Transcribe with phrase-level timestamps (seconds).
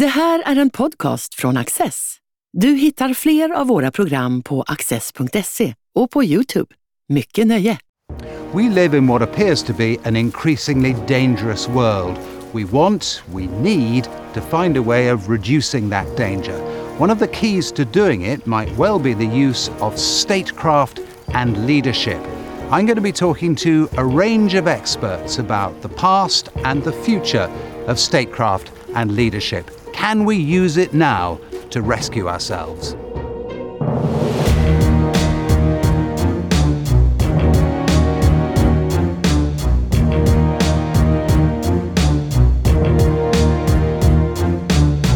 [0.00, 2.16] Det här är en podcast från Axess.
[2.52, 6.74] Du hittar fler av våra program på axess.se och på Youtube.
[7.08, 7.78] Mycket nöje!
[8.52, 12.18] We live in what appears to be an increasingly dangerous world.
[12.52, 14.04] We want, we need
[14.34, 16.56] to find a way of reducing that danger.
[16.98, 21.66] One of the keys to doing it might well be the use of statecraft and
[21.66, 22.20] leadership.
[22.70, 26.92] I'm going to be talking to a range of experts about the past and the
[26.92, 27.50] future
[27.86, 29.70] of statecraft and leadership.
[29.96, 31.40] Can we use it now
[31.70, 32.90] to rescue ourselves?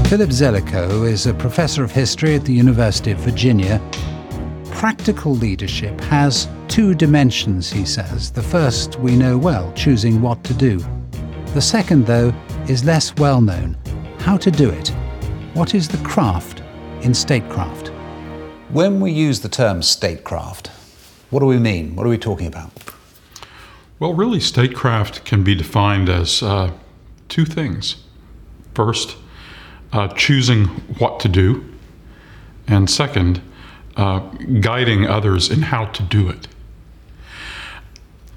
[0.08, 3.80] Philip Zelikow is a professor of history at the University of Virginia.
[4.72, 8.32] Practical leadership has two dimensions, he says.
[8.32, 10.82] The first we know well, choosing what to do.
[11.54, 12.34] The second, though,
[12.66, 13.76] is less well known
[14.20, 14.88] how to do it.
[15.54, 16.62] What is the craft
[17.00, 17.88] in statecraft?
[18.68, 20.68] When we use the term statecraft,
[21.30, 21.96] what do we mean?
[21.96, 22.70] What are we talking about?
[23.98, 26.72] Well, really, statecraft can be defined as uh,
[27.28, 28.04] two things.
[28.74, 29.16] First,
[29.92, 30.66] uh, choosing
[30.98, 31.64] what to do,
[32.66, 33.40] and second,
[33.96, 34.20] uh,
[34.60, 36.46] guiding others in how to do it.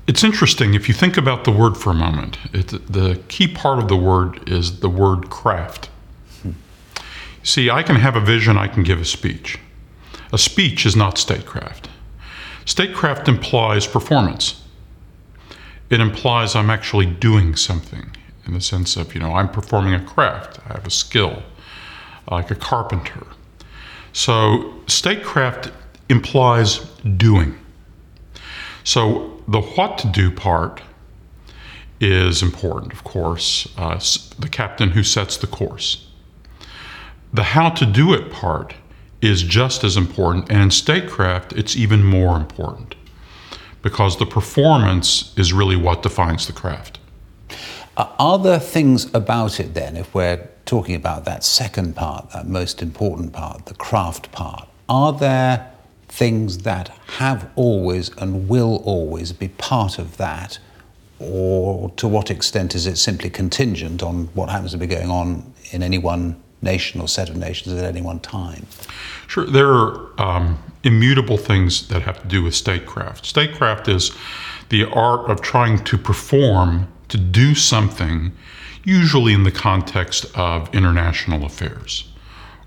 [0.05, 2.37] It's interesting if you think about the word for a moment.
[2.51, 5.89] It, the key part of the word is the word craft.
[7.43, 9.59] See, I can have a vision, I can give a speech.
[10.31, 11.89] A speech is not statecraft.
[12.65, 14.63] Statecraft implies performance.
[15.89, 18.09] It implies I'm actually doing something
[18.45, 21.43] in the sense of, you know, I'm performing a craft, I have a skill,
[22.31, 23.27] like a carpenter.
[24.13, 25.71] So, statecraft
[26.09, 26.79] implies
[27.17, 27.57] doing.
[28.83, 30.81] So, the what to do part
[31.99, 33.99] is important, of course, uh,
[34.39, 36.07] the captain who sets the course.
[37.33, 38.75] The how to do it part
[39.21, 42.95] is just as important, and in statecraft, it's even more important
[43.81, 46.99] because the performance is really what defines the craft.
[47.95, 52.81] Are there things about it then, if we're talking about that second part, that most
[52.81, 54.67] important part, the craft part?
[54.89, 55.72] Are there
[56.13, 60.59] things that have always and will always be part of that?
[61.19, 65.51] Or to what extent is it simply contingent on what happens to be going on
[65.71, 68.67] in any one nation or set of nations at any one time?
[69.27, 73.25] Sure, there are um, immutable things that have to do with statecraft.
[73.25, 74.11] Statecraft is
[74.69, 78.31] the art of trying to perform to do something,
[78.83, 82.12] usually in the context of international affairs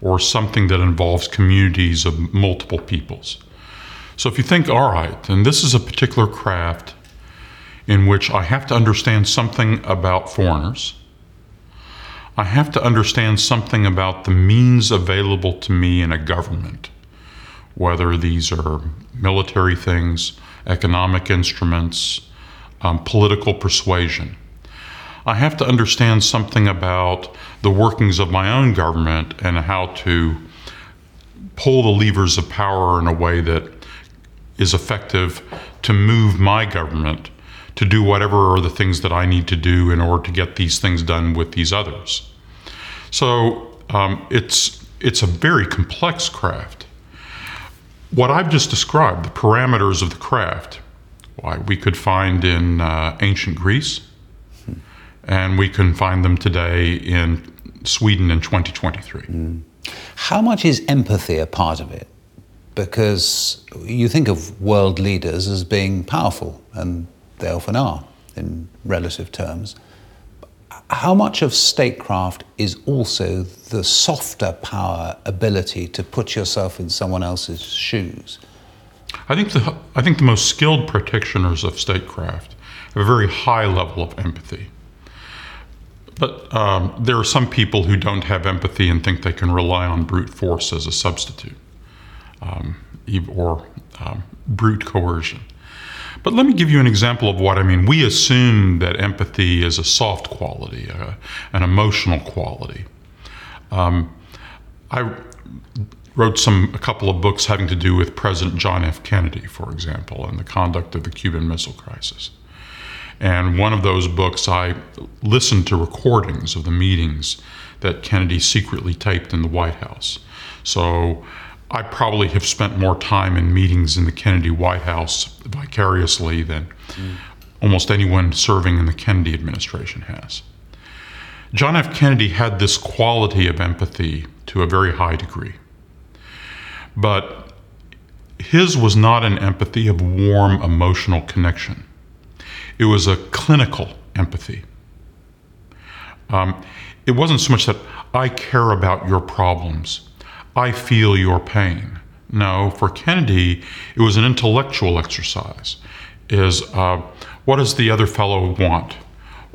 [0.01, 3.39] or something that involves communities of multiple peoples.
[4.17, 6.95] So if you think, all right, and this is a particular craft
[7.87, 10.95] in which I have to understand something about foreigners,
[12.37, 16.91] I have to understand something about the means available to me in a government,
[17.75, 18.83] whether these are
[19.15, 22.21] military things, economic instruments,
[22.83, 24.37] um, political persuasion.
[25.26, 30.37] I have to understand something about the workings of my own government and how to
[31.56, 33.72] pull the levers of power in a way that
[34.56, 35.42] is effective
[35.82, 37.31] to move my government
[37.75, 40.56] to do whatever are the things that I need to do in order to get
[40.56, 42.31] these things done with these others.
[43.10, 46.86] So um, it's it's a very complex craft.
[48.12, 50.81] What I've just described, the parameters of the craft,
[51.36, 54.06] why we could find in uh, ancient Greece,
[55.26, 57.53] and we can find them today in
[57.84, 59.22] Sweden in 2023.
[59.22, 59.62] Mm.
[60.16, 62.09] How much is empathy a part of it?
[62.75, 67.06] Because you think of world leaders as being powerful, and
[67.38, 68.04] they often are
[68.34, 69.76] in relative terms.
[70.91, 77.22] How much of statecraft is also the softer power ability to put yourself in someone
[77.22, 78.38] else's shoes?
[79.28, 82.54] I think the I think the most skilled practitioners of statecraft
[82.94, 84.69] have a very high level of empathy.
[86.19, 89.86] But um, there are some people who don't have empathy and think they can rely
[89.86, 91.57] on brute force as a substitute,
[92.41, 92.77] um,
[93.28, 93.66] or
[94.01, 95.41] um, brute coercion.
[96.22, 97.86] But let me give you an example of what I mean.
[97.86, 101.15] We assume that empathy is a soft quality, uh,
[101.53, 102.84] an emotional quality.
[103.71, 104.13] Um,
[104.91, 105.15] I
[106.16, 109.03] wrote some a couple of books having to do with President John F.
[109.03, 112.30] Kennedy, for example, and the conduct of the Cuban Missile Crisis.
[113.21, 114.74] And one of those books, I
[115.22, 117.41] listened to recordings of the meetings
[117.80, 120.18] that Kennedy secretly taped in the White House.
[120.65, 121.24] So
[121.71, 126.66] I probably have spent more time in meetings in the Kennedy White House vicariously than
[126.89, 127.16] mm.
[127.63, 130.42] almost anyone serving in the Kennedy administration has.
[131.54, 131.95] John F.
[131.95, 135.54] Kennedy had this quality of empathy to a very high degree.
[136.97, 137.53] But
[138.39, 141.85] his was not an empathy of warm emotional connection,
[142.78, 144.65] it was a clinical empathy.
[146.31, 146.63] Um,
[147.07, 147.77] it wasn't so much that
[148.15, 150.09] I care about your problems,
[150.55, 152.01] I feel your pain.
[152.33, 153.63] No, for Kennedy,
[153.95, 155.77] it was an intellectual exercise.
[156.28, 157.01] Is uh,
[157.45, 158.97] what does the other fellow want?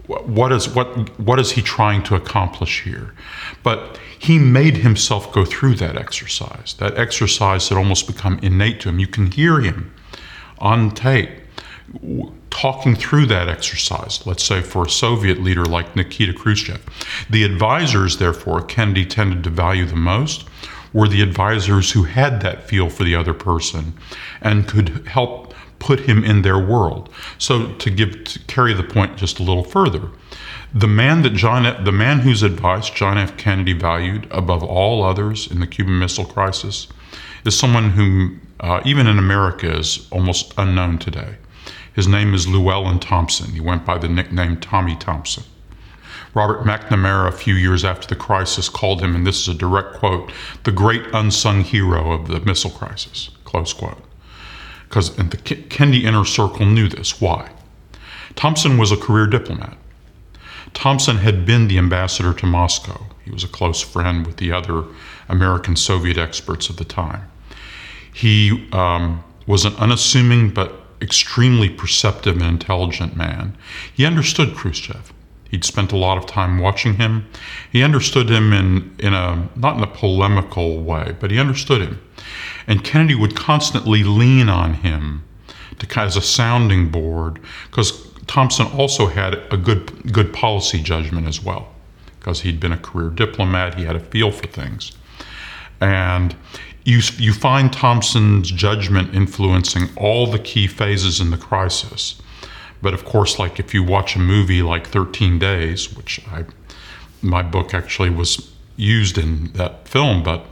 [0.07, 0.87] what is what
[1.19, 3.13] what is he trying to accomplish here
[3.63, 8.89] but he made himself go through that exercise that exercise had almost become innate to
[8.89, 9.93] him you can hear him
[10.59, 11.29] on tape
[12.49, 16.81] talking through that exercise let's say for a soviet leader like nikita khrushchev
[17.29, 20.47] the advisors therefore kennedy tended to value the most
[20.93, 23.93] were the advisors who had that feel for the other person
[24.41, 27.09] and could help put him in their world.
[27.37, 30.09] So to give to carry the point just a little further,
[30.73, 33.35] the man that John, the man whose advice John F.
[33.35, 36.87] Kennedy valued above all others in the Cuban Missile Crisis,
[37.45, 41.35] is someone whom uh, even in America is almost unknown today.
[41.93, 43.51] His name is Llewellyn Thompson.
[43.51, 45.43] He went by the nickname Tommy Thompson.
[46.33, 49.95] Robert McNamara, a few years after the crisis, called him, and this is a direct
[49.95, 50.31] quote,
[50.63, 54.01] the great unsung hero of the missile crisis, close quote
[54.91, 57.21] because the Kennedy inner circle knew this.
[57.21, 57.49] Why?
[58.35, 59.77] Thompson was a career diplomat.
[60.73, 63.05] Thompson had been the ambassador to Moscow.
[63.23, 64.83] He was a close friend with the other
[65.29, 67.21] American Soviet experts of the time.
[68.13, 73.57] He um, was an unassuming but extremely perceptive and intelligent man.
[73.93, 75.13] He understood Khrushchev.
[75.49, 77.27] He'd spent a lot of time watching him.
[77.71, 82.01] He understood him in, in a, not in a polemical way, but he understood him.
[82.67, 85.23] And Kennedy would constantly lean on him
[85.79, 87.39] to as a sounding board
[87.69, 91.73] because Thompson also had a good good policy judgment as well
[92.19, 93.75] because he'd been a career diplomat.
[93.75, 94.91] He had a feel for things,
[95.79, 96.35] and
[96.83, 102.21] you you find Thompson's judgment influencing all the key phases in the crisis.
[102.81, 106.45] But of course, like if you watch a movie like 13 Days, which I
[107.21, 110.45] my book actually was used in that film, but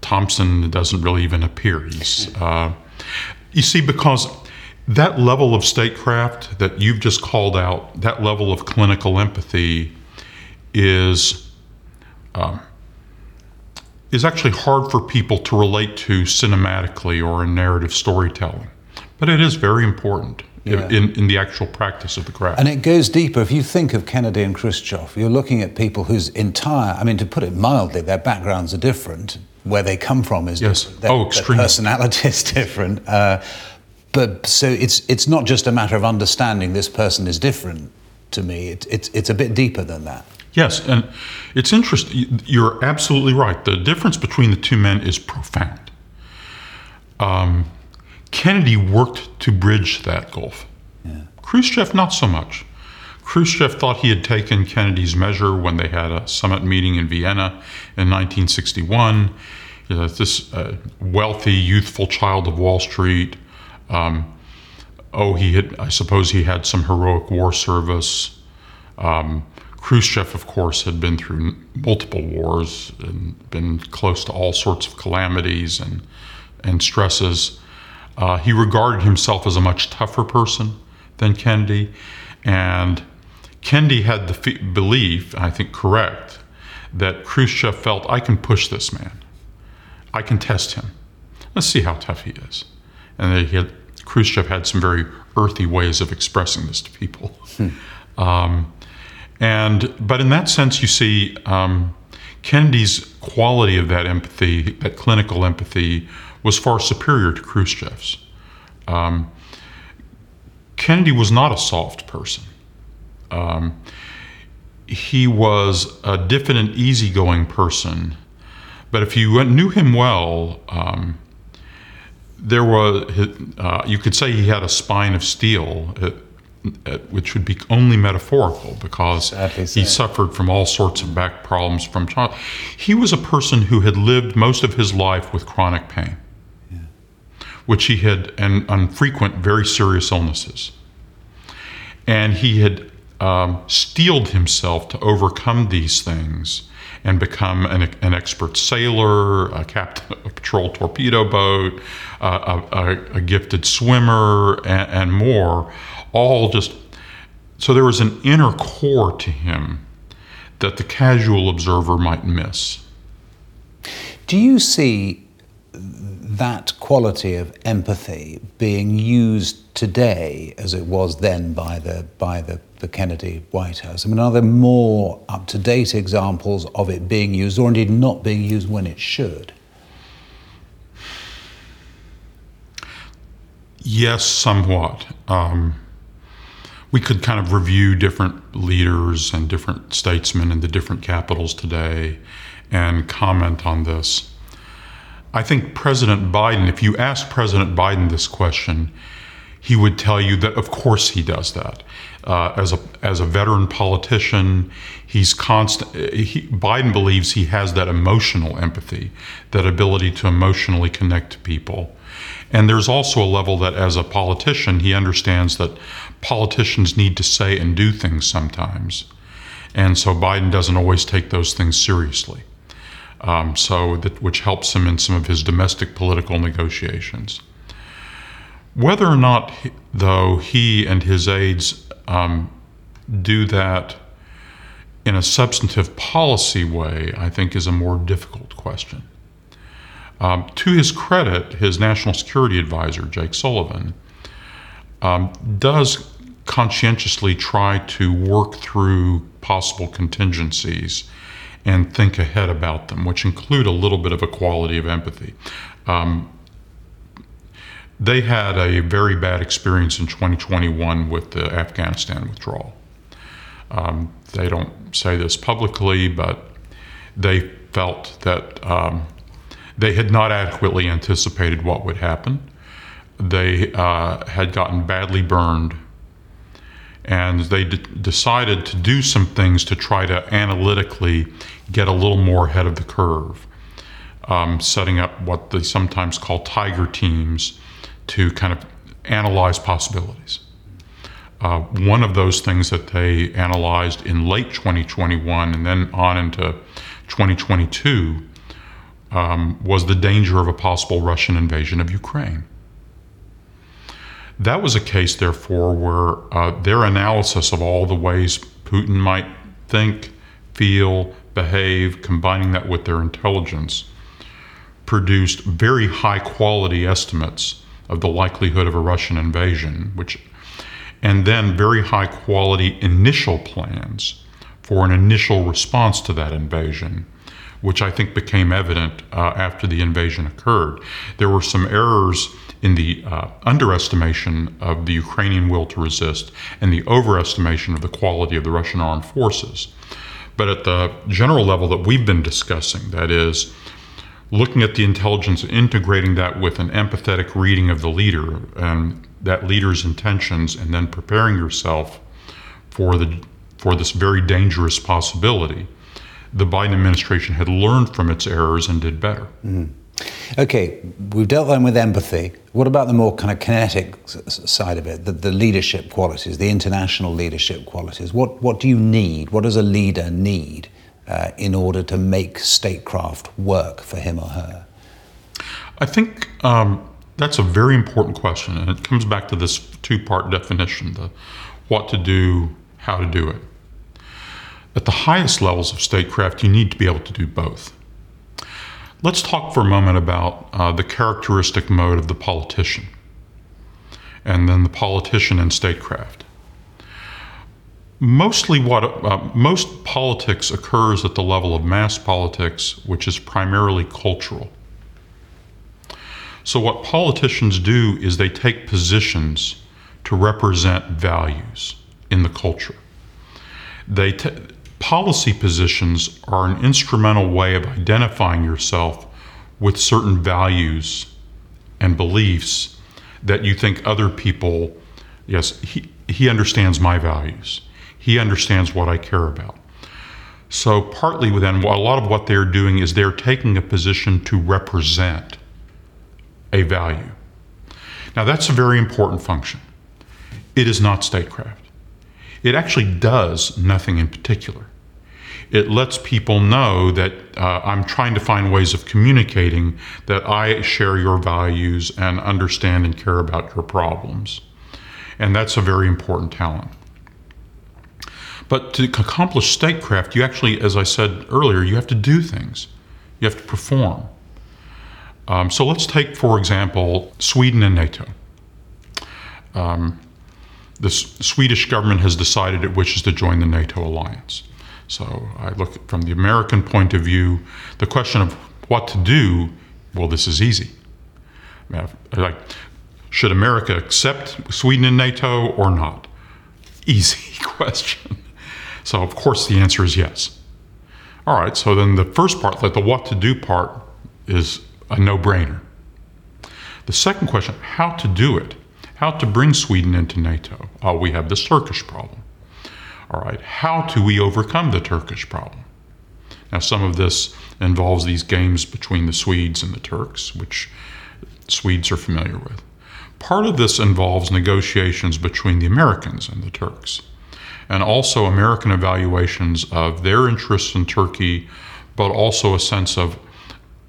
[0.00, 1.80] Thompson doesn't really even appear.
[1.80, 2.72] He's, uh,
[3.52, 4.26] you see, because
[4.88, 9.92] that level of statecraft that you've just called out, that level of clinical empathy,
[10.74, 11.50] is
[12.34, 12.60] um,
[14.12, 18.68] is actually hard for people to relate to cinematically or in narrative storytelling,
[19.18, 20.42] but it is very important.
[20.64, 20.88] Yeah.
[20.90, 22.60] In, in the actual practice of the craft.
[22.60, 23.40] And it goes deeper.
[23.40, 27.16] If you think of Kennedy and Khrushchev, you're looking at people whose entire, I mean,
[27.16, 30.84] to put it mildly, their backgrounds are different, where they come from is yes.
[30.84, 31.00] different.
[31.00, 31.56] Their, oh, extremely.
[31.56, 33.08] Their personality is different.
[33.08, 33.42] Uh,
[34.12, 37.90] but so it's it's not just a matter of understanding this person is different
[38.30, 38.68] to me.
[38.68, 40.24] It, it's it's a bit deeper than that.
[40.52, 41.08] Yes, and
[41.54, 42.40] it's interesting.
[42.44, 43.64] You're absolutely right.
[43.64, 45.90] The difference between the two men is profound.
[47.18, 47.70] Um,
[48.30, 50.66] Kennedy worked to bridge that gulf.
[51.04, 51.22] Yeah.
[51.42, 52.64] Khrushchev, not so much.
[53.22, 57.62] Khrushchev thought he had taken Kennedy's measure when they had a summit meeting in Vienna
[57.96, 59.32] in 1961.
[59.88, 63.36] this uh, wealthy, youthful child of Wall Street.
[63.88, 64.34] Um,
[65.14, 68.40] oh, he had, I suppose he had some heroic war service.
[68.98, 69.46] Um,
[69.82, 74.96] Khrushchev, of course, had been through multiple wars and been close to all sorts of
[74.96, 76.02] calamities and,
[76.62, 77.58] and stresses.
[78.16, 80.76] Uh, he regarded himself as a much tougher person
[81.16, 81.92] than Kennedy.
[82.44, 83.02] And
[83.60, 86.38] Kennedy had the f- belief, I think correct,
[86.94, 89.18] that Khrushchev felt, I can push this man.
[90.14, 90.92] I can test him.
[91.56, 92.66] Let's see how tough he is.
[93.18, 93.72] And that he had,
[94.04, 97.28] Khrushchev had some very earthy ways of expressing this to people.
[97.56, 97.68] Hmm.
[98.16, 98.72] Um,
[99.40, 101.94] and but in that sense, you see um,
[102.42, 106.08] Kennedy's quality of that empathy, that clinical empathy,
[106.42, 108.18] was far superior to Khrushchev's.
[108.88, 109.30] Um,
[110.76, 112.44] Kennedy was not a soft person.
[113.30, 113.80] Um,
[114.86, 118.16] he was a diffident, easygoing person,
[118.90, 121.18] but if you knew him well, um,
[122.38, 123.04] there was
[123.58, 126.10] uh, you could say he had a spine of steel, uh, uh,
[127.10, 129.30] which would be only metaphorical because
[129.74, 132.32] he suffered from all sorts of back problems from child.
[132.76, 136.16] He was a person who had lived most of his life with chronic pain,
[136.70, 136.78] yeah.
[137.66, 140.70] which he had and on frequent, very serious illnesses,
[142.06, 146.68] and he had um, steeled himself to overcome these things
[147.04, 151.80] and become an, an expert sailor, a captain of a patrol torpedo boat,
[152.20, 155.72] uh, a, a, gifted swimmer, and, and more.
[156.12, 156.72] All just
[157.58, 159.86] so there was an inner core to him
[160.58, 162.84] that the casual observer might miss.
[164.26, 165.26] Do you see
[165.72, 172.60] that quality of empathy being used today as it was then by the by the,
[172.78, 174.06] the Kennedy White House?
[174.06, 177.90] I mean, are there more up to date examples of it being used, or indeed
[177.90, 179.52] not being used when it should?
[183.78, 185.06] Yes, somewhat.
[185.28, 185.74] Um,
[186.92, 192.18] we could kind of review different leaders and different statesmen in the different capitals today
[192.70, 194.30] and comment on this.
[195.34, 198.92] I think President Biden, if you ask President Biden this question,
[199.58, 201.82] he would tell you that of course he does that.
[202.24, 204.70] Uh, as a as a veteran politician,
[205.06, 205.94] he's constant.
[206.14, 209.10] He, Biden believes he has that emotional empathy,
[209.52, 211.96] that ability to emotionally connect to people.
[212.52, 215.70] And there's also a level that, as a politician, he understands that
[216.22, 219.04] politicians need to say and do things sometimes.
[219.74, 222.42] And so Biden doesn't always take those things seriously.
[223.20, 227.40] Um, so that which helps him in some of his domestic political negotiations.
[228.74, 229.52] Whether or not,
[229.92, 232.50] though, he and his aides um,
[233.20, 233.96] do that
[235.04, 239.02] in a substantive policy way, I think is a more difficult question.
[240.20, 243.94] Um, to his credit, his national security advisor, Jake Sullivan,
[245.02, 246.11] um, does
[246.46, 251.04] conscientiously try to work through possible contingencies
[251.64, 255.34] and think ahead about them, which include a little bit of a quality of empathy.
[255.86, 256.30] Um,
[258.00, 262.74] they had a very bad experience in 2021 with the Afghanistan withdrawal.
[263.70, 266.50] Um, they don't say this publicly, but
[267.16, 269.06] they felt that um,
[269.78, 272.42] they had not adequately anticipated what would happen.
[273.18, 275.76] They uh, had gotten badly burned,
[277.04, 281.26] and they d- decided to do some things to try to analytically
[281.70, 283.46] get a little more ahead of the curve,
[284.28, 287.58] um, setting up what they sometimes call tiger teams
[288.06, 288.64] to kind of
[289.04, 290.40] analyze possibilities.
[291.40, 296.52] Uh, one of those things that they analyzed in late 2021 and then on into
[297.08, 298.22] 2022
[299.10, 302.44] um, was the danger of a possible Russian invasion of Ukraine.
[304.38, 309.26] That was a case, therefore, where uh, their analysis of all the ways Putin might
[309.68, 310.12] think,
[310.54, 313.84] feel, behave, combining that with their intelligence,
[314.86, 320.18] produced very high quality estimates of the likelihood of a Russian invasion, which
[321.02, 324.22] and then very high quality initial plans
[324.62, 327.04] for an initial response to that invasion,
[327.62, 330.80] which I think became evident uh, after the invasion occurred.
[331.16, 332.28] There were some errors
[332.60, 337.88] in the uh, underestimation of the Ukrainian will to resist and the overestimation of the
[337.88, 339.68] quality of the Russian armed forces.
[340.36, 343.52] But at the general level that we've been discussing, that is,
[344.30, 349.46] looking at the intelligence, integrating that with an empathetic reading of the leader and that
[349.46, 352.00] leader's intentions, and then preparing yourself
[352.70, 353.22] for the
[353.58, 355.68] for this very dangerous possibility,
[356.32, 359.26] the Biden administration had learned from its errors and did better.
[359.44, 359.70] Mm.
[360.38, 360.80] Okay,
[361.12, 362.32] we've dealt then with empathy.
[362.52, 366.48] What about the more kind of kinetic side of it, the, the, leadership qualities, the
[366.48, 368.12] international leadership qualities?
[368.12, 369.30] What, what do you need?
[369.30, 370.68] What does a leader need
[371.06, 374.66] uh, in order to make statecraft work for him or her?
[375.78, 380.02] I think um, that's a very important question, and it comes back to this two
[380.02, 381.10] part definition the
[381.68, 383.36] what to do, how to do it.
[384.74, 387.72] At the highest levels of statecraft, you need to be able to do both.
[389.02, 392.86] Let's talk for a moment about uh, the characteristic mode of the politician,
[394.24, 396.24] and then the politician in statecraft.
[397.98, 403.84] Mostly, what uh, most politics occurs at the level of mass politics, which is primarily
[403.84, 404.50] cultural.
[406.44, 409.62] So, what politicians do is they take positions
[410.04, 411.76] to represent values
[412.10, 412.74] in the culture.
[413.86, 414.30] They t-
[414.82, 419.06] policy positions are an instrumental way of identifying yourself
[419.60, 421.06] with certain values
[421.78, 422.76] and beliefs
[423.22, 424.76] that you think other people,
[425.28, 427.60] yes, he, he understands my values.
[427.96, 429.56] He understands what I care about.
[430.48, 434.36] So, partly within a lot of what they're doing is they're taking a position to
[434.36, 435.38] represent
[436.52, 437.12] a value.
[438.16, 439.60] Now, that's a very important function.
[440.56, 441.61] It is not statecraft.
[442.42, 444.66] It actually does nothing in particular.
[445.50, 450.62] It lets people know that uh, I'm trying to find ways of communicating that I
[450.62, 454.40] share your values and understand and care about your problems.
[455.18, 456.70] And that's a very important talent.
[458.48, 462.66] But to accomplish statecraft, you actually, as I said earlier, you have to do things.
[463.20, 464.08] You have to perform.
[465.28, 468.06] Um, so let's take, for example, Sweden and NATO.
[469.54, 470.00] Um,
[470.82, 474.42] the Swedish government has decided it wishes to join the NATO alliance.
[474.88, 477.38] So I look from the American point of view,
[477.78, 478.32] the question of
[478.66, 479.50] what to do,
[479.94, 480.70] well, this is easy.
[481.70, 482.34] Like,
[483.10, 486.08] should America accept Sweden in NATO or not?
[486.84, 488.16] Easy question.
[488.82, 490.40] So, of course, the answer is yes.
[491.28, 493.70] All right, so then the first part, like the what to do part,
[494.26, 495.60] is a no brainer.
[496.86, 498.56] The second question, how to do it,
[499.02, 500.68] how to bring Sweden into NATO.
[500.80, 502.22] Oh, we have the Turkish problem.
[503.10, 505.64] All right, how do we overcome the Turkish problem?
[506.52, 510.70] Now, some of this involves these games between the Swedes and the Turks, which
[511.48, 512.62] Swedes are familiar with.
[513.18, 517.02] Part of this involves negotiations between the Americans and the Turks,
[517.68, 521.48] and also American evaluations of their interests in Turkey,
[521.96, 523.18] but also a sense of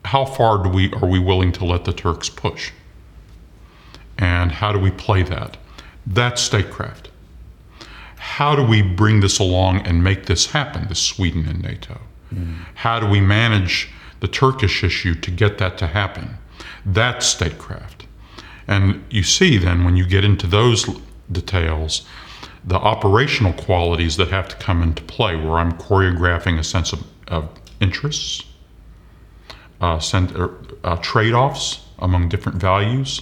[0.05, 2.71] how far do we are we willing to let the Turks push,
[4.17, 5.57] and how do we play that?
[6.05, 7.09] That's statecraft.
[8.17, 10.87] How do we bring this along and make this happen?
[10.87, 11.99] This Sweden and NATO.
[12.33, 12.55] Mm.
[12.75, 13.89] How do we manage
[14.21, 16.37] the Turkish issue to get that to happen?
[16.85, 18.05] That's statecraft.
[18.67, 20.85] And you see then when you get into those
[21.31, 22.07] details,
[22.63, 27.03] the operational qualities that have to come into play, where I'm choreographing a sense of,
[27.27, 27.49] of
[27.81, 28.43] interests,
[29.81, 29.99] uh,
[30.83, 33.21] uh, trade offs among different values,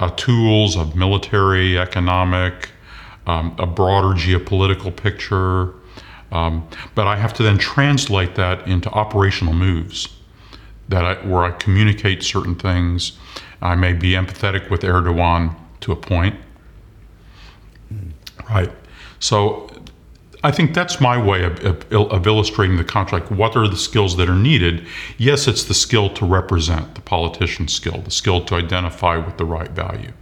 [0.00, 2.70] uh, tools of military, economic,
[3.26, 5.74] um, a broader geopolitical picture.
[6.32, 10.08] Um, but I have to then translate that into operational moves
[10.88, 13.12] that I, where I communicate certain things.
[13.62, 16.36] I may be empathetic with Erdogan to a point.
[18.50, 18.70] Right.
[19.20, 19.70] So
[20.44, 23.30] I think that's my way of, of, of, illustrating the contract.
[23.30, 24.86] What are the skills that are needed?
[25.16, 29.46] Yes, it's the skill to represent, the politician skill, the skill to identify with the
[29.46, 30.12] right value.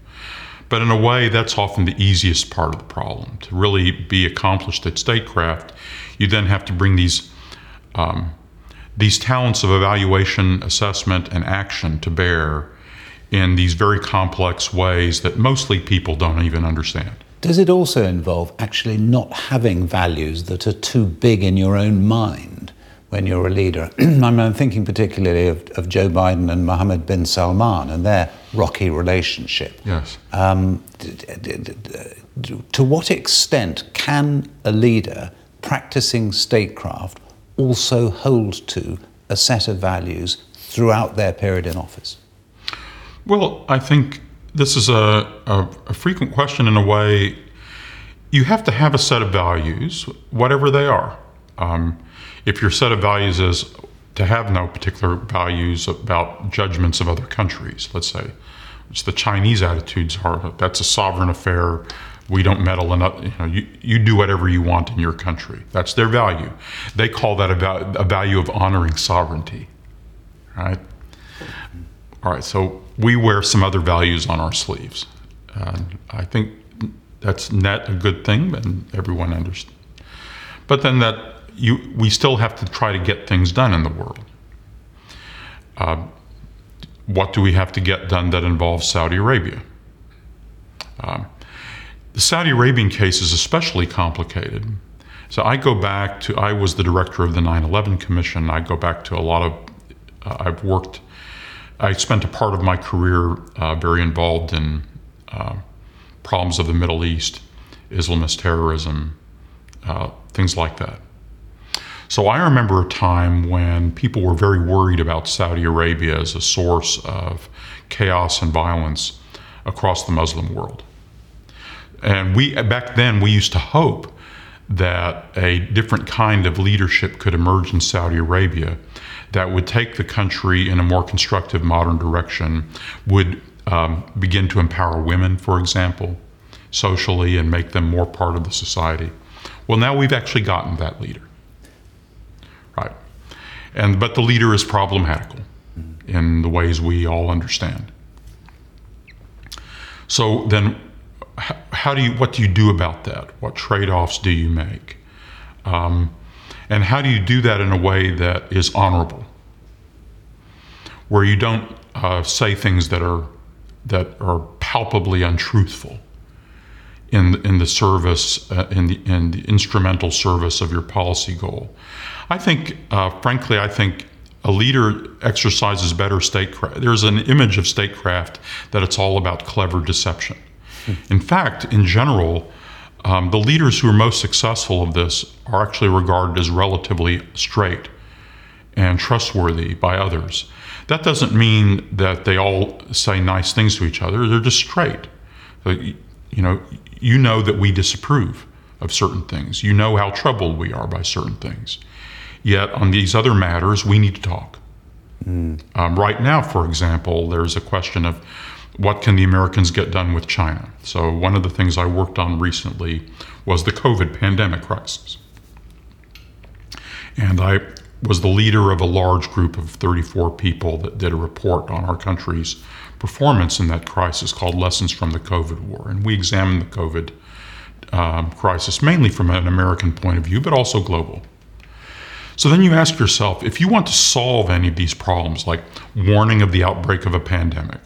[0.69, 3.37] But in a way, that's often the easiest part of the problem.
[3.39, 5.73] To really be accomplished at statecraft,
[6.19, 7.29] you then have to bring these
[7.97, 8.33] um,
[8.97, 12.71] these talents of evaluation, assessment, and action to bear
[13.33, 17.11] in these very complex ways that mostly people don't even understand.
[17.41, 22.07] Does it also involve actually not having values that are too big in your own
[22.07, 22.73] mind
[23.09, 23.91] when you're a leader?
[23.99, 29.81] I'm thinking particularly of, of, Joe Biden and Mohammed bin Salman and their rocky relationship.
[29.85, 30.19] Yes.
[30.33, 30.85] Um,
[32.73, 37.19] to what extent can a leader practicing statecraft
[37.57, 42.19] also hold to a set of values throughout their period in office?
[43.27, 44.21] Well, I think
[44.55, 47.39] this is a, a, a, frequent question in a way.
[48.31, 51.19] You have to have a set of values, whatever they are.
[51.59, 51.99] Um,
[52.45, 53.75] if your set of values is
[54.17, 58.31] to have no particular values about judgments of other countries, let's say,
[58.89, 61.85] which the Chinese attitudes are, that's a sovereign affair
[62.29, 65.61] we don't meddle in you know you, you do whatever you want in your country
[65.73, 66.51] that's their value
[66.95, 69.69] they call that a, a value of honoring sovereignty
[70.57, 70.79] right
[72.23, 75.07] all right so we wear some other values on our sleeves
[76.11, 76.53] i think
[77.21, 79.79] that's net a good thing and everyone understands
[80.67, 83.91] but then that you we still have to try to get things done in the
[83.91, 84.25] world
[85.79, 85.97] uh,
[87.07, 89.61] what do we have to get done that involves saudi arabia
[91.01, 91.27] um,
[92.13, 94.67] the Saudi Arabian case is especially complicated.
[95.29, 98.51] So I go back to, I was the director of the 9 11 Commission.
[98.51, 99.53] I go back to a lot of,
[100.23, 101.01] uh, I've worked,
[101.81, 104.83] I spent a part of my career uh, very involved in
[105.29, 105.57] uh,
[106.23, 107.41] problems of the Middle East,
[107.91, 109.19] Islamist terrorism,
[109.85, 111.01] uh, things like that.
[112.09, 116.43] So I remember a time when people were very worried about Saudi Arabia as a
[116.43, 117.49] source of
[117.89, 119.19] chaos and violence
[119.65, 120.83] across the Muslim world.
[122.03, 124.12] And we back then we used to hope
[124.77, 128.79] that a different kind of leadership could emerge in Saudi Arabia
[129.33, 132.69] that would take the country in a more constructive, modern direction,
[133.07, 136.17] would um, begin to empower women, for example,
[136.71, 139.11] socially, and make them more part of the society.
[139.67, 141.23] Well, now we've actually gotten that leader,
[142.77, 142.93] right?
[143.75, 145.41] And but the leader is problematical
[146.07, 147.93] in the ways we all understand.
[150.09, 150.79] So then
[151.39, 153.31] how do you what do you do about that?
[153.41, 154.97] What trade-offs do you make?
[155.65, 156.15] Um,
[156.69, 159.25] and how do you do that in a way that is honorable,
[161.09, 163.27] where you don't uh, say things that are
[163.87, 165.99] that are palpably untruthful
[167.11, 171.75] in in the service uh, in the in the instrumental service of your policy goal.
[172.31, 174.07] I think, uh, frankly, I think
[174.45, 176.81] a leader exercises better statecraft.
[176.81, 178.41] There's an image of statecraft
[178.71, 180.37] that it's all about clever deception.
[181.11, 182.51] In fact, in general,
[183.05, 187.89] um, the leaders who are most successful of this are actually regarded as relatively straight
[188.75, 190.51] and trustworthy by others.
[190.89, 194.27] That doesn't mean that they all say nice things to each other.
[194.27, 195.07] They're just straight.
[195.65, 195.97] You
[196.37, 196.61] know,
[197.01, 198.47] you know that we disapprove
[198.81, 199.63] of certain things.
[199.63, 201.79] You know how troubled we are by certain things.
[202.43, 204.59] Yet on these other matters, we need to talk.
[205.25, 205.61] Mm.
[205.77, 208.25] Um, right now, for example, there's a question of
[208.77, 210.71] what can the Americans get done with China?
[210.83, 213.03] So, one of the things I worked on recently
[213.45, 215.19] was the COVID pandemic crisis.
[217.17, 217.61] And I
[218.03, 221.85] was the leader of a large group of 34 people that did a report on
[221.85, 222.63] our country's
[222.99, 225.89] performance in that crisis called Lessons from the COVID War.
[225.89, 227.11] And we examined the COVID
[227.93, 231.23] um, crisis mainly from an American point of view, but also global.
[232.37, 235.63] So then you ask yourself if you want to solve any of these problems, like
[235.95, 237.81] warning of the outbreak of a pandemic,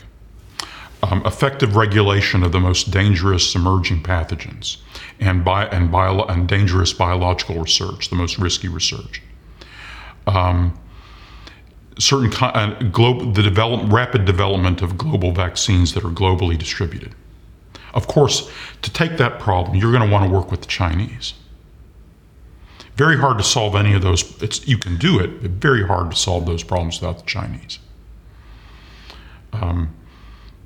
[1.11, 4.79] um, effective regulation of the most dangerous emerging pathogens,
[5.21, 9.23] and, bi- and, bio- and dangerous biological research, the most risky research.
[10.27, 10.79] Um,
[11.99, 17.15] certain uh, the develop- rapid development of global vaccines that are globally distributed.
[17.95, 18.51] Of course,
[18.83, 21.35] to take that problem, you're going to want to work with the Chinese.
[22.97, 24.43] Very hard to solve any of those.
[24.43, 27.79] It's, you can do it, but very hard to solve those problems without the Chinese.
[29.53, 29.95] Um,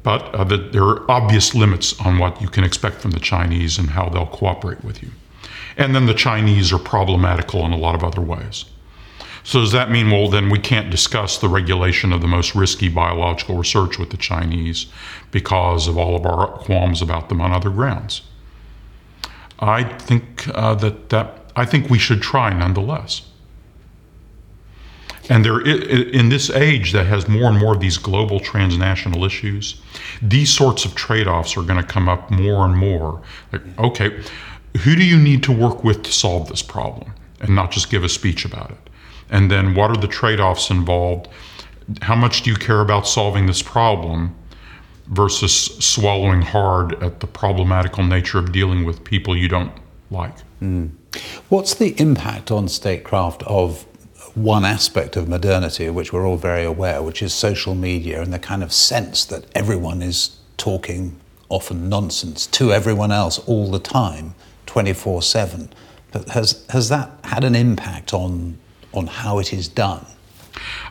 [0.03, 3.79] but uh, the, there are obvious limits on what you can expect from the Chinese
[3.79, 5.11] and how they'll cooperate with you.
[5.77, 8.65] And then the Chinese are problematical in a lot of other ways.
[9.43, 12.89] So, does that mean, well, then we can't discuss the regulation of the most risky
[12.89, 14.87] biological research with the Chinese
[15.31, 18.23] because of all of our qualms about them on other grounds?
[19.59, 23.23] I think uh, that, that I think we should try nonetheless.
[25.29, 29.81] And there, in this age that has more and more of these global transnational issues,
[30.23, 33.23] these sorts of trade offs are going to come up more and more.
[33.53, 34.23] Like, okay,
[34.79, 38.03] who do you need to work with to solve this problem and not just give
[38.03, 38.91] a speech about it?
[39.29, 41.29] And then what are the trade offs involved?
[42.03, 44.35] How much do you care about solving this problem
[45.07, 49.73] versus swallowing hard at the problematical nature of dealing with people you don't
[50.11, 50.35] like?
[50.63, 50.91] Mm.
[51.49, 53.87] What's the impact on statecraft of
[54.37, 58.39] one aspect of modernity, which we're all very aware, which is social media and the
[58.39, 64.35] kind of sense that everyone is talking often nonsense to everyone else all the time,
[64.67, 65.69] 24 7.
[66.13, 68.59] But has, has that had an impact on,
[68.93, 70.07] on how it is done?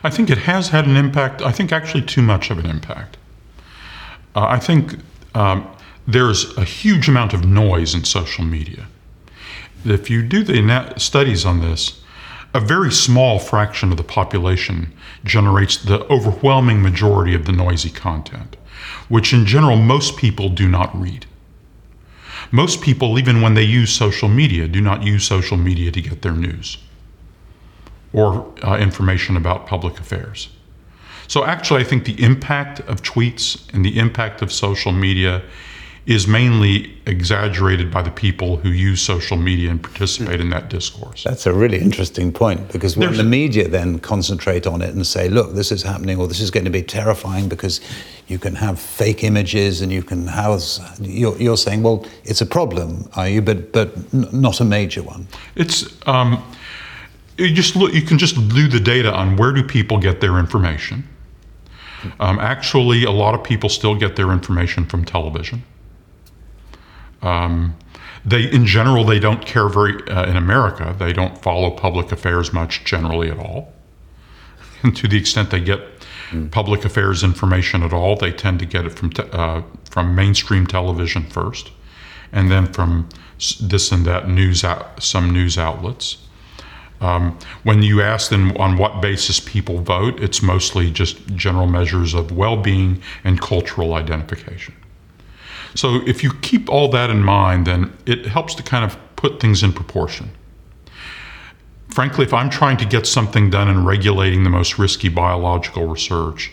[0.02, 1.42] I think it has had an impact.
[1.42, 3.16] I think actually too much of an impact.
[4.34, 4.96] Uh, I think
[5.34, 5.68] um,
[6.06, 8.86] there's a huge amount of noise in social media.
[9.84, 11.99] If you do the studies on this,
[12.52, 14.92] a very small fraction of the population
[15.24, 18.56] generates the overwhelming majority of the noisy content,
[19.08, 21.26] which in general most people do not read.
[22.50, 26.22] Most people, even when they use social media, do not use social media to get
[26.22, 26.78] their news
[28.12, 30.48] or uh, information about public affairs.
[31.28, 35.42] So, actually, I think the impact of tweets and the impact of social media
[36.06, 41.24] is mainly exaggerated by the people who use social media and participate in that discourse.
[41.24, 45.06] That's a really interesting point because when There's, the media then concentrate on it and
[45.06, 47.80] say, look, this is happening or this is going to be terrifying because
[48.28, 52.46] you can have fake images and you can house, you're, you're saying, well, it's a
[52.46, 53.42] problem, are you?
[53.42, 55.28] But, but n- not a major one.
[55.54, 56.42] It's, um,
[57.36, 60.38] you just look, you can just do the data on where do people get their
[60.38, 61.04] information.
[62.18, 65.62] Um, actually, a lot of people still get their information from television.
[67.22, 67.76] Um,
[68.24, 72.52] they, in general, they don't care very, uh, in America, they don't follow public affairs
[72.52, 73.72] much generally at all.
[74.82, 75.80] And to the extent they get
[76.30, 76.50] mm.
[76.50, 80.66] public affairs information at all, they tend to get it from, te- uh, from mainstream
[80.66, 81.70] television first,
[82.32, 83.08] and then from
[83.60, 86.18] this and that news, out, some news outlets.
[87.00, 92.12] Um, when you ask them on what basis people vote, it's mostly just general measures
[92.12, 94.74] of well being and cultural identification.
[95.74, 99.40] So if you keep all that in mind, then it helps to kind of put
[99.40, 100.30] things in proportion.
[101.88, 106.52] Frankly, if I'm trying to get something done in regulating the most risky biological research,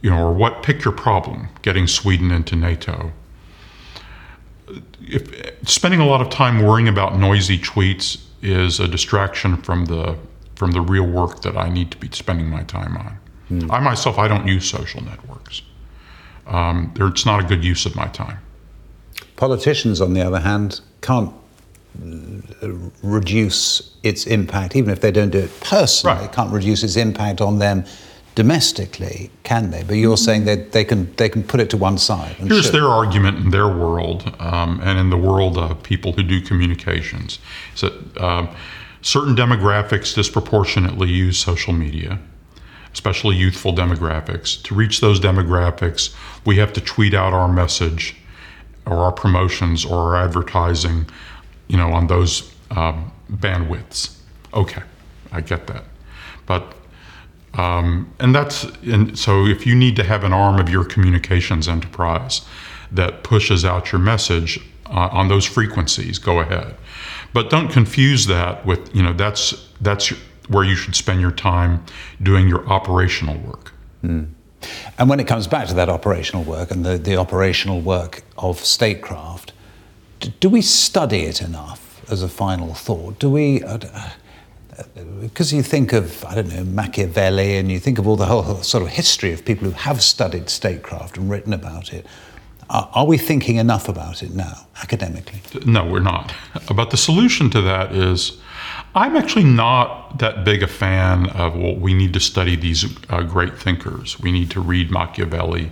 [0.00, 3.12] you know, or what pick your problem, getting Sweden into NATO.
[5.00, 10.16] If spending a lot of time worrying about noisy tweets is a distraction from the
[10.54, 13.18] from the real work that I need to be spending my time on.
[13.48, 13.72] Mm.
[13.72, 15.62] I myself, I don't use social networks
[16.48, 18.38] um, it's not a good use of my time.
[19.36, 21.32] Politicians, on the other hand, can't
[23.02, 26.32] reduce its impact, even if they don't do it personally, Right.
[26.32, 27.84] can't reduce its impact on them
[28.34, 29.82] domestically, can they?
[29.82, 32.36] But you're saying that they can they can put it to one side.
[32.38, 32.74] and Here's should.
[32.74, 37.38] their argument in their world um, and in the world of people who do communications
[37.74, 38.48] is that um,
[39.02, 42.20] certain demographics disproportionately use social media,
[42.92, 44.62] especially youthful demographics.
[44.64, 48.16] To reach those demographics, we have to tweet out our message
[48.86, 51.06] or our promotions or our advertising,
[51.68, 54.16] you know, on those um, bandwidths.
[54.54, 54.82] Okay,
[55.32, 55.84] I get that.
[56.46, 56.74] But
[57.54, 61.68] um, and that's and so if you need to have an arm of your communications
[61.68, 62.42] enterprise
[62.92, 66.74] that pushes out your message uh, on those frequencies, go ahead.
[67.32, 70.12] But don't confuse that with you know that's that's
[70.48, 71.84] where you should spend your time
[72.22, 73.72] doing your operational work.
[74.02, 78.58] And when it comes back to that operational work and the, the operational work of
[78.58, 79.52] statecraft,
[80.20, 83.18] d- do we study it enough as a final thought?
[83.18, 83.78] Do we, uh,
[85.20, 88.62] because you think of, I don't know, Machiavelli and you think of all the whole
[88.62, 92.06] sort of history of people who have studied statecraft and written about it,
[92.70, 95.40] are, are we thinking enough about it now, academically?
[95.64, 96.34] No, we're not.
[96.74, 98.40] But the solution to that is
[98.94, 103.22] I'm actually not that big a fan of, well, we need to study these uh,
[103.22, 104.18] great thinkers.
[104.18, 105.70] We need to read Machiavelli,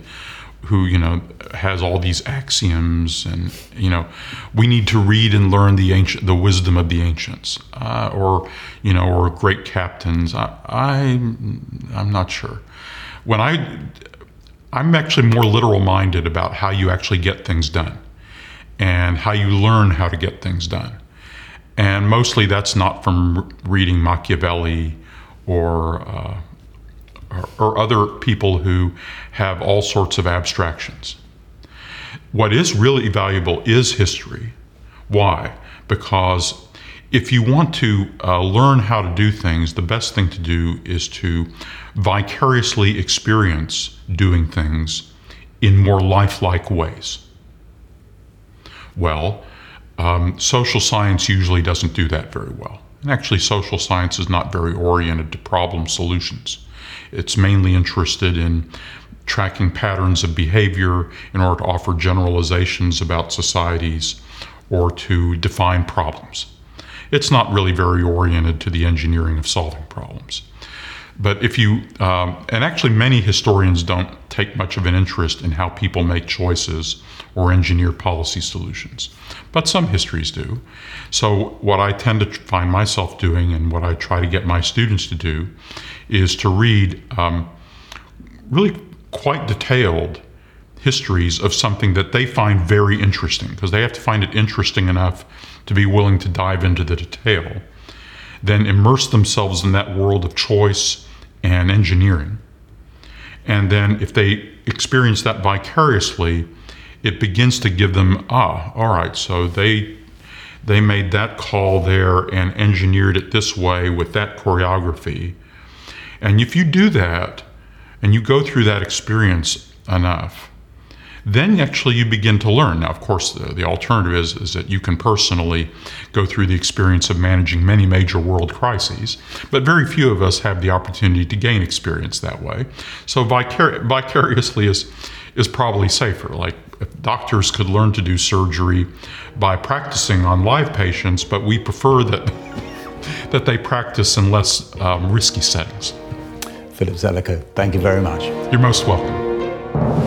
[0.65, 1.21] who, you know,
[1.53, 4.05] has all these axioms, and, you know,
[4.53, 8.49] we need to read and learn the ancient, the wisdom of the ancients, uh, or,
[8.81, 10.35] you know, or great captains.
[10.35, 10.99] I, I,
[11.95, 12.59] I'm not sure.
[13.23, 13.79] When I,
[14.73, 17.97] I'm actually more literal minded about how you actually get things done
[18.79, 21.01] and how you learn how to get things done.
[21.77, 24.95] And mostly that's not from reading Machiavelli
[25.45, 26.41] or, uh,
[27.31, 28.91] or, or other people who
[29.31, 31.15] have all sorts of abstractions.
[32.31, 34.53] What is really valuable is history.
[35.07, 35.53] Why?
[35.87, 36.67] Because
[37.11, 40.79] if you want to uh, learn how to do things, the best thing to do
[40.83, 41.45] is to
[41.95, 45.13] vicariously experience doing things
[45.61, 47.19] in more lifelike ways.
[48.95, 49.43] Well,
[49.97, 52.81] um, social science usually doesn't do that very well.
[53.01, 56.65] And actually, social science is not very oriented to problem solutions.
[57.11, 58.69] It's mainly interested in
[59.25, 64.21] tracking patterns of behavior in order to offer generalizations about societies
[64.69, 66.47] or to define problems.
[67.11, 70.43] It's not really very oriented to the engineering of solving problems.
[71.19, 75.51] But if you, um, and actually, many historians don't take much of an interest in
[75.51, 77.01] how people make choices
[77.33, 79.09] or engineer policy solutions.
[79.51, 80.61] But some histories do.
[81.09, 84.61] So, what I tend to find myself doing and what I try to get my
[84.61, 85.49] students to do
[86.07, 87.49] is to read um,
[88.51, 88.79] really
[89.11, 90.21] quite detailed
[90.79, 94.87] histories of something that they find very interesting, because they have to find it interesting
[94.87, 95.25] enough
[95.65, 97.61] to be willing to dive into the detail
[98.43, 101.06] then immerse themselves in that world of choice
[101.43, 102.39] and engineering.
[103.45, 106.47] And then if they experience that vicariously,
[107.03, 109.97] it begins to give them, ah, all right, so they
[110.63, 115.33] they made that call there and engineered it this way with that choreography.
[116.19, 117.43] And if you do that
[118.01, 120.51] and you go through that experience enough,
[121.25, 122.81] then actually you begin to learn.
[122.81, 125.69] Now, of course, the, the alternative is, is that you can personally
[126.13, 129.17] go through the experience of managing many major world crises,
[129.51, 132.65] but very few of us have the opportunity to gain experience that way.
[133.05, 134.91] So vicar- vicariously is,
[135.35, 136.29] is probably safer.
[136.29, 138.87] Like if doctors could learn to do surgery
[139.39, 142.25] by practicing on live patients, but we prefer that,
[143.31, 145.93] that they practice in less um, risky settings.
[146.73, 148.23] Philip Zelikow, thank you very much.
[148.51, 150.06] You're most welcome.